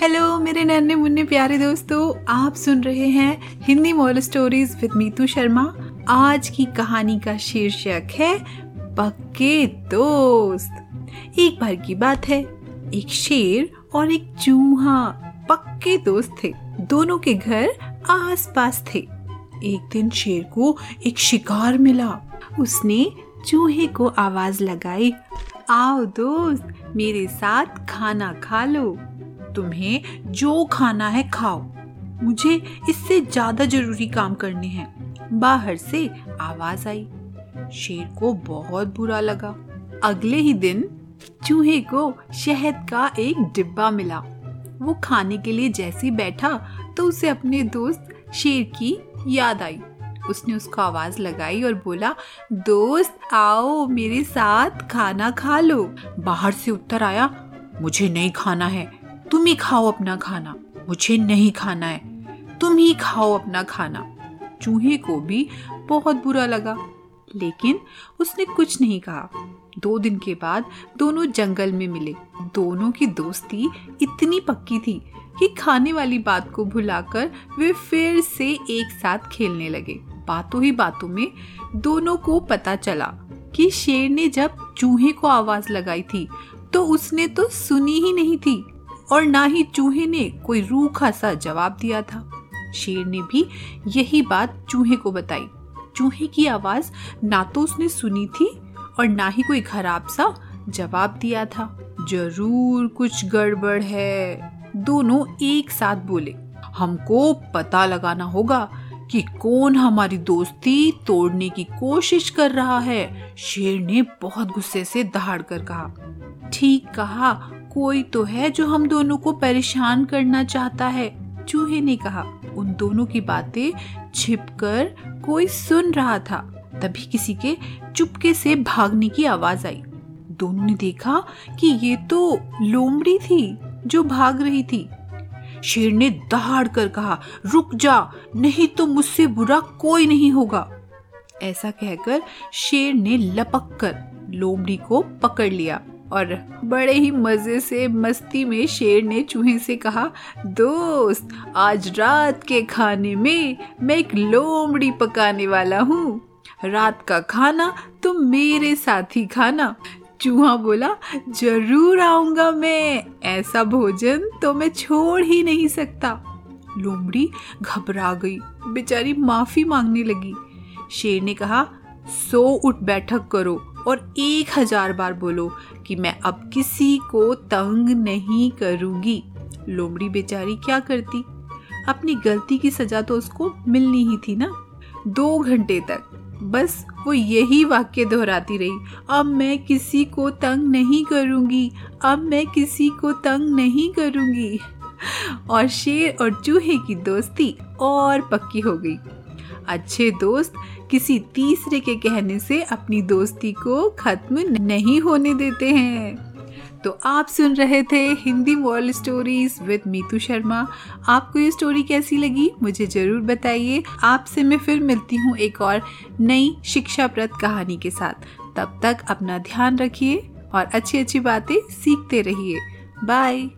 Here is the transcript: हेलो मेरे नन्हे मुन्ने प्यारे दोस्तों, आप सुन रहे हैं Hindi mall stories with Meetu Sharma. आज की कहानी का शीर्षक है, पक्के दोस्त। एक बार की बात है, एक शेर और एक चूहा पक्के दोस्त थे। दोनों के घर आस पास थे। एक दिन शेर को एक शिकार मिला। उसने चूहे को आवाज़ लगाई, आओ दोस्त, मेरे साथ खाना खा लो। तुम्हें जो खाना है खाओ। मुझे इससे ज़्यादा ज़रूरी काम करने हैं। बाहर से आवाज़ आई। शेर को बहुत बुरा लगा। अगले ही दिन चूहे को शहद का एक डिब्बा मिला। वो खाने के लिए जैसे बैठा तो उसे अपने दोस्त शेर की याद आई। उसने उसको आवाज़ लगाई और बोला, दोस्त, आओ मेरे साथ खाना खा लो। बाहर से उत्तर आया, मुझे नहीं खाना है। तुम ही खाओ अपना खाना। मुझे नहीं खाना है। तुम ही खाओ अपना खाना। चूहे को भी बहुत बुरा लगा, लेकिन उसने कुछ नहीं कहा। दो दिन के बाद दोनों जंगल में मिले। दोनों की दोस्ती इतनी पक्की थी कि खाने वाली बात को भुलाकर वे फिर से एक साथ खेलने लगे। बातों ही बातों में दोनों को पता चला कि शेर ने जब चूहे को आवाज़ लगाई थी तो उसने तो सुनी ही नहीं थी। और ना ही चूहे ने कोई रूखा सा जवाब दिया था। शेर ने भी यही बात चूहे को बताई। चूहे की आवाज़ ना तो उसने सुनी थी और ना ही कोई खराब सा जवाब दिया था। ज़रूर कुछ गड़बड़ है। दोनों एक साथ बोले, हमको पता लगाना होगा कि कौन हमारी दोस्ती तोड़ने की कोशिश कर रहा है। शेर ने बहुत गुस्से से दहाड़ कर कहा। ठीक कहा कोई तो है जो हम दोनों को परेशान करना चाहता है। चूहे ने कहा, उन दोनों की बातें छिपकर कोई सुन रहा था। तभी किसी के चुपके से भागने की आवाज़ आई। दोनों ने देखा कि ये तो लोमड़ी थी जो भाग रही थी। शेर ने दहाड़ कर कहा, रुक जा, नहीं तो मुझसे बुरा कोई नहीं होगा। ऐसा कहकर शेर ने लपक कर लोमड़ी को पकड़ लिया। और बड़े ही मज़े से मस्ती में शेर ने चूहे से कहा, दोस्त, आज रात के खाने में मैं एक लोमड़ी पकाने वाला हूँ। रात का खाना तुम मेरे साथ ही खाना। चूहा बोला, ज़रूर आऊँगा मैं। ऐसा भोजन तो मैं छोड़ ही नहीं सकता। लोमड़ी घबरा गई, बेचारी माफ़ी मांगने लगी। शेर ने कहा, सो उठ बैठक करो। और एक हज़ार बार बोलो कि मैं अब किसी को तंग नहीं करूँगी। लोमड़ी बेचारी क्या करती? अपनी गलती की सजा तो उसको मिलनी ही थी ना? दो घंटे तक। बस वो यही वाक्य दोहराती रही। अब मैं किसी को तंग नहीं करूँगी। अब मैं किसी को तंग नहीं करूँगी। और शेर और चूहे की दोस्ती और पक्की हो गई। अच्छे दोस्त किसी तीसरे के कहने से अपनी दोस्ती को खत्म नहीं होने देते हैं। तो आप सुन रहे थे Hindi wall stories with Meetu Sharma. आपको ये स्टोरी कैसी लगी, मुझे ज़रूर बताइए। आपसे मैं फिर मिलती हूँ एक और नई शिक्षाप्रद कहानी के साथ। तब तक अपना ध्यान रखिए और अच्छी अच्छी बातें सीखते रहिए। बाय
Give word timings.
हेलो 0.00 0.38
मेरे 0.38 0.64
नन्हे 0.64 0.94
मुन्ने 0.94 1.22
प्यारे 1.24 1.58
दोस्तों, 1.58 2.24
आप 2.28 2.54
सुन 2.54 2.82
रहे 2.84 3.06
हैं 3.08 3.60
Hindi 3.62 3.92
mall 3.92 4.18
stories 4.18 4.76
with 4.80 4.92
Meetu 4.92 5.26
Sharma. 5.26 5.62
आज 6.08 6.48
की 6.48 6.64
कहानी 6.64 7.18
का 7.20 7.36
शीर्षक 7.36 8.08
है, 8.14 8.38
पक्के 8.94 9.66
दोस्त। 9.66 11.38
एक 11.38 11.58
बार 11.60 11.74
की 11.76 11.94
बात 11.94 12.28
है, 12.28 12.40
एक 12.94 13.08
शेर 13.08 13.70
और 13.94 14.12
एक 14.12 14.34
चूहा 14.44 15.02
पक्के 15.48 15.96
दोस्त 15.96 16.34
थे। 16.44 16.52
दोनों 16.80 17.18
के 17.18 17.34
घर 17.34 17.68
आस 18.10 18.52
पास 18.56 18.84
थे। 18.94 18.98
एक 19.64 19.88
दिन 19.92 20.10
शेर 20.10 20.42
को 20.44 20.76
एक 21.06 21.18
शिकार 21.18 21.78
मिला। 21.78 22.20
उसने 22.60 23.12
चूहे 23.46 23.86
को 23.86 24.06
आवाज़ 24.08 24.64
लगाई, 24.64 25.12
आओ 25.70 26.04
दोस्त, 26.04 26.74
मेरे 26.96 27.26
साथ 27.26 27.86
खाना 27.88 28.32
खा 28.32 28.64
लो। 28.64 28.98
तुम्हें 29.56 30.22
जो 30.32 30.64
खाना 30.64 31.08
है 31.08 31.28
खाओ। 31.30 31.60
मुझे 32.22 32.54
इससे 32.88 33.20
ज़्यादा 33.20 33.64
ज़रूरी 33.64 34.06
काम 34.08 34.34
करने 34.34 34.66
हैं। 34.66 35.38
बाहर 35.40 35.76
से 35.76 36.08
आवाज़ 36.40 36.88
आई। 36.88 37.06
शेर 37.72 38.08
को 38.18 38.32
बहुत 38.34 38.94
बुरा 38.96 39.20
लगा। 39.20 39.54
अगले 40.04 40.36
ही 40.36 40.52
दिन 40.54 40.88
चूहे 41.46 41.80
को 41.80 42.12
शहद 42.34 42.86
का 42.90 43.10
एक 43.18 43.38
डिब्बा 43.54 43.90
मिला। 43.90 44.18
वो 44.82 44.94
खाने 45.04 45.38
के 45.38 45.52
लिए 45.52 45.68
जैसे 45.68 46.10
बैठा 46.10 46.50
तो 46.96 47.04
उसे 47.04 47.28
अपने 47.28 47.62
दोस्त 47.62 48.08
शेर 48.34 48.62
की 48.78 48.96
याद 49.28 49.62
आई। 49.62 49.78
उसने 50.30 50.54
उसको 50.54 50.82
आवाज़ 50.82 51.20
लगाई 51.22 51.62
और 51.62 51.74
बोला, 51.74 52.14
दोस्त, 52.52 53.18
आओ 53.32 53.86
मेरे 53.86 54.22
साथ 54.24 54.86
खाना 54.90 55.30
खा 55.30 55.58
लो। 55.60 55.82
बाहर 56.18 56.52
से 56.52 56.70
उत्तर 56.70 57.02
आया, 57.02 57.30
मुझे 57.82 58.08
नहीं 58.08 58.30
खाना 58.30 58.66
है। 58.66 58.90
तुम 59.30 59.44
ही 59.44 59.54
खाओ 59.54 59.86
अपना 59.88 60.16
खाना। 60.16 60.54
मुझे 60.88 61.16
नहीं 61.18 61.50
खाना 61.52 61.86
है। 61.86 62.58
तुम 62.58 62.76
ही 62.76 62.94
खाओ 62.94 63.32
अपना 63.38 63.62
खाना। 63.62 64.04
चूहे 64.62 64.96
को 64.96 65.20
भी 65.20 65.48
बहुत 65.88 66.16
बुरा 66.16 66.46
लगा, 66.46 66.76
लेकिन 67.34 67.78
उसने 68.20 68.44
कुछ 68.44 68.80
नहीं 68.80 69.00
कहा। 69.00 69.28
दो 69.78 69.98
दिन 69.98 70.18
के 70.18 70.34
बाद 70.34 70.64
दोनों 70.96 71.24
जंगल 71.26 71.72
में 71.72 71.86
मिले। 71.88 72.14
दोनों 72.54 72.90
की 72.90 73.06
दोस्ती 73.06 73.68
इतनी 74.02 74.40
पक्की 74.40 74.78
थी 74.78 74.92
कि 75.38 75.48
खाने 75.48 75.92
वाली 75.92 76.18
बात 76.18 76.50
को 76.52 76.64
भुलाकर 76.64 77.30
वे 77.58 77.72
फिर 77.72 78.20
से 78.20 78.50
एक 78.70 78.90
साथ 78.92 79.18
खेलने 79.32 79.68
लगे। 79.68 79.94
बातों 80.28 80.62
ही 80.62 80.72
बातों 80.72 81.08
में 81.08 81.30
दोनों 81.76 82.16
को 82.16 82.38
पता 82.40 82.76
चला 82.76 83.06
कि 83.54 83.70
शेर 83.70 84.08
ने 84.10 84.28
जब 84.28 84.74
चूहे 84.76 85.12
को 85.12 85.26
आवाज़ 85.26 85.72
लगाई 85.72 86.02
थी 86.02 86.28
तो 86.72 86.84
उसने 86.84 87.26
तो 87.28 87.48
सुनी 87.48 88.00
ही 88.00 88.12
नहीं 88.12 88.38
थी। 88.38 88.64
और 89.12 89.22
ना 89.22 89.44
ही 89.44 89.62
चूहे 89.64 90.06
ने 90.06 90.24
कोई 90.46 90.60
रूखा 90.60 91.10
सा 91.10 91.32
जवाब 91.34 91.76
दिया 91.80 92.02
था। 92.02 92.30
शेर 92.74 93.04
ने 93.06 93.20
भी 93.22 93.44
यही 93.86 94.22
बात 94.22 94.64
चूहे 94.70 94.96
को 94.96 95.12
बताई। 95.12 95.46
चूहे 95.96 96.26
की 96.26 96.46
आवाज़ 96.46 96.90
ना 97.24 97.42
तो 97.44 97.60
उसने 97.60 97.88
सुनी 97.88 98.26
थी 98.26 98.46
और 98.98 99.08
ना 99.08 99.28
ही 99.28 99.42
कोई 99.42 99.60
खराब 99.60 100.06
सा 100.06 100.34
जवाब 100.68 101.18
दिया 101.18 101.44
था। 101.44 101.66
ज़रूर 102.10 102.86
कुछ 102.86 103.24
गड़बड़ 103.24 103.82
है। 103.82 104.72
दोनों 104.76 105.24
एक 105.42 105.70
साथ 105.70 105.96
बोले, 105.96 106.34
हमको 106.76 107.32
पता 107.54 107.86
लगाना 107.86 108.24
होगा 108.24 108.68
कि 109.10 109.22
कौन 109.22 109.76
हमारी 109.76 110.18
दोस्ती 110.18 110.92
तोड़ने 111.06 111.48
की 111.48 111.64
कोशिश 111.64 112.30
कर 112.30 112.50
रहा 112.50 112.78
है। 112.78 113.34
शेर 113.38 113.80
ने 113.80 114.02
बहुत 114.22 114.48
गुस्से 114.48 114.84
से 114.84 115.04
दहाड़ 115.04 115.42
कर 115.42 115.64
कहा। 115.64 116.50
ठीक 116.52 116.88
कहा 116.94 117.32
कोई 117.76 118.02
तो 118.02 118.22
है 118.24 118.50
जो 118.50 118.66
हम 118.66 118.88
दोनों 118.88 119.18
को 119.18 119.32
परेशान 119.32 120.04
करना 120.04 120.44
चाहता 120.44 120.86
है। 120.86 121.16
चूहे 121.44 121.80
ने 121.80 121.96
कहा, 121.96 122.24
उन 122.56 122.74
दोनों 122.74 123.06
की 123.06 123.20
बातें 123.20 123.72
छिपकर 124.14 124.84
कोई 125.24 125.46
सुन 125.46 125.92
रहा 125.92 126.18
था। 126.18 126.70
तभी 126.82 127.06
किसी 127.06 127.34
के 127.34 127.56
चुपके 127.96 128.34
से 128.34 128.54
भागने 128.54 129.08
की 129.08 129.24
आवाज़ 129.24 129.66
आई। 129.66 129.82
दोनों 130.30 130.64
ने 130.64 130.74
देखा 130.74 131.24
कि 131.60 131.66
ये 131.66 131.96
तो 131.96 132.40
लोमड़ी 132.62 133.18
थी 133.18 133.58
जो 133.86 134.02
भाग 134.02 134.42
रही 134.42 134.62
थी। 134.62 134.88
शेर 135.64 135.92
ने 135.92 136.10
दहाड़ 136.10 136.68
कर 136.68 136.88
कहा, 136.88 137.20
रुक 137.46 137.74
जा, 137.74 138.12
नहीं 138.36 138.68
तो 138.68 138.86
मुझसे 138.86 139.26
बुरा 139.26 139.60
कोई 139.60 140.06
नहीं 140.06 140.30
होगा। 140.30 140.70
ऐसा 141.42 141.70
कहकर 141.70 142.22
शेर 142.52 142.94
ने 142.94 143.16
लपक 143.16 143.78
कर 143.80 143.96
लोमड़ी 144.30 144.76
को 144.76 145.00
पकड़ 145.00 145.52
लिया। 145.52 145.80
और 146.12 146.34
बड़े 146.64 146.92
ही 146.92 147.10
मज़े 147.10 147.60
से 147.60 147.88
मस्ती 147.88 148.44
में 148.44 148.66
शेर 148.66 149.02
ने 149.02 149.22
चूहे 149.22 149.58
से 149.58 149.76
कहा, 149.76 150.10
दोस्त, 150.46 151.28
आज 151.56 151.98
रात 151.98 152.44
के 152.44 152.62
खाने 152.62 153.14
में 153.16 153.56
मैं 153.82 153.96
एक 153.96 154.14
लोमड़ी 154.14 154.90
पकाने 154.90 155.46
वाला 155.46 155.80
हूँ। 155.80 156.20
रात 156.64 157.02
का 157.02 157.20
खाना 157.20 157.72
तुम 158.02 158.24
मेरे 158.24 158.74
साथ 158.74 159.16
ही 159.16 159.26
खाना। 159.26 159.74
चूहा 160.20 160.56
बोला, 160.56 160.96
ज़रूर 161.28 162.00
आऊँगा 162.00 162.50
मैं। 162.50 163.04
ऐसा 163.24 163.64
भोजन 163.64 164.30
तो 164.42 164.54
मैं 164.54 164.68
छोड़ 164.68 165.22
ही 165.22 165.42
नहीं 165.42 165.68
सकता। 165.68 166.20
लोमड़ी 166.78 167.28
घबरा 167.62 168.12
गई, 168.14 168.38
बेचारी 168.66 169.12
माफ़ी 169.12 169.64
मांगने 169.64 170.02
लगी। 170.02 170.34
शेर 170.90 171.22
ने 171.22 171.34
कहा, 171.34 171.66
सो 172.30 172.42
उठ 172.42 172.76
बैठक 172.76 173.28
करो। 173.28 173.56
और 173.86 174.14
एक 174.18 174.58
हज़ार 174.58 174.92
बार 174.92 175.12
बोलो 175.12 175.48
कि 175.86 175.96
मैं 175.96 176.18
अब 176.20 176.50
किसी 176.54 176.96
को 177.10 177.34
तंग 177.34 177.88
नहीं 178.02 178.50
करूँगी। 178.50 179.22
लोमड़ी 179.68 180.08
बेचारी 180.08 180.56
क्या 180.56 180.78
करती? 180.80 181.24
अपनी 181.88 182.14
गलती 182.14 182.58
की 182.58 182.70
सजा 182.70 183.00
तो 183.00 183.16
उसको 183.16 183.52
मिलनी 183.68 184.04
ही 184.04 184.16
थी 184.18 184.36
ना? 184.36 184.50
दो 185.06 185.38
घंटे 185.38 185.80
तक। 185.80 186.10
बस 186.42 186.84
वो 187.06 187.12
यही 187.12 187.64
वाक्य 187.64 188.04
दोहराती 188.04 188.56
रही। 188.56 188.78
अब 189.10 189.26
मैं 189.26 189.64
किसी 189.64 190.04
को 190.04 190.30
तंग 190.30 190.68
नहीं 190.70 191.04
करूँगी। 191.04 191.70
अब 192.04 192.24
मैं 192.24 192.46
किसी 192.46 192.88
को 193.00 193.12
तंग 193.12 193.54
नहीं 193.54 193.92
करूँगी। 193.92 194.58
और 195.50 195.66
शेर 195.68 196.16
और 196.20 196.34
चूहे 196.34 196.76
की 196.78 196.94
दोस्ती 196.94 197.56
और 197.80 198.20
पक्की 198.22 198.60
हो 198.60 198.76
गई। 198.76 198.96
अच्छे 199.68 200.10
दोस्त 200.10 200.52
किसी 200.90 201.18
तीसरे 201.34 201.80
के 201.80 201.94
कहने 201.98 202.38
से 202.38 202.62
अपनी 202.62 203.00
दोस्ती 203.02 203.52
को 203.52 203.88
खत्म 203.90 204.44
नहीं 204.62 205.00
होने 205.00 205.34
देते 205.34 205.70
हैं। 205.70 206.34
तो 206.84 206.90
आप 207.06 207.26
सुन 207.26 207.54
रहे 207.54 207.82
थे 207.82 208.00
Hindi 208.18 208.54
wall 208.54 208.90
stories 208.90 209.58
with 209.62 209.82
Meetu 209.86 210.18
Sharma. 210.18 210.66
आपको 211.08 211.38
ये 211.38 211.50
स्टोरी 211.50 211.82
कैसी 211.82 212.16
लगी, 212.16 212.50
मुझे 212.62 212.86
ज़रूर 212.86 213.20
बताइए। 213.20 213.82
आपसे 214.04 214.42
मैं 214.42 214.58
फिर 214.58 214.80
मिलती 214.80 215.16
हूँ 215.16 215.36
एक 215.36 215.60
और 215.60 215.82
नई 216.20 216.56
शिक्षाप्रद 216.64 217.30
कहानी 217.40 217.76
के 217.76 217.90
साथ। 217.90 218.26
तब 218.56 218.80
तक 218.82 219.04
अपना 219.08 219.38
ध्यान 219.38 219.78
रखिए 219.78 220.16
और 220.54 220.64
अच्छी 220.64 220.98
अच्छी 220.98 221.20
बातें 221.20 221.56
सीखते 221.72 222.20
रहिए। 222.22 222.58
बाय 223.04 223.48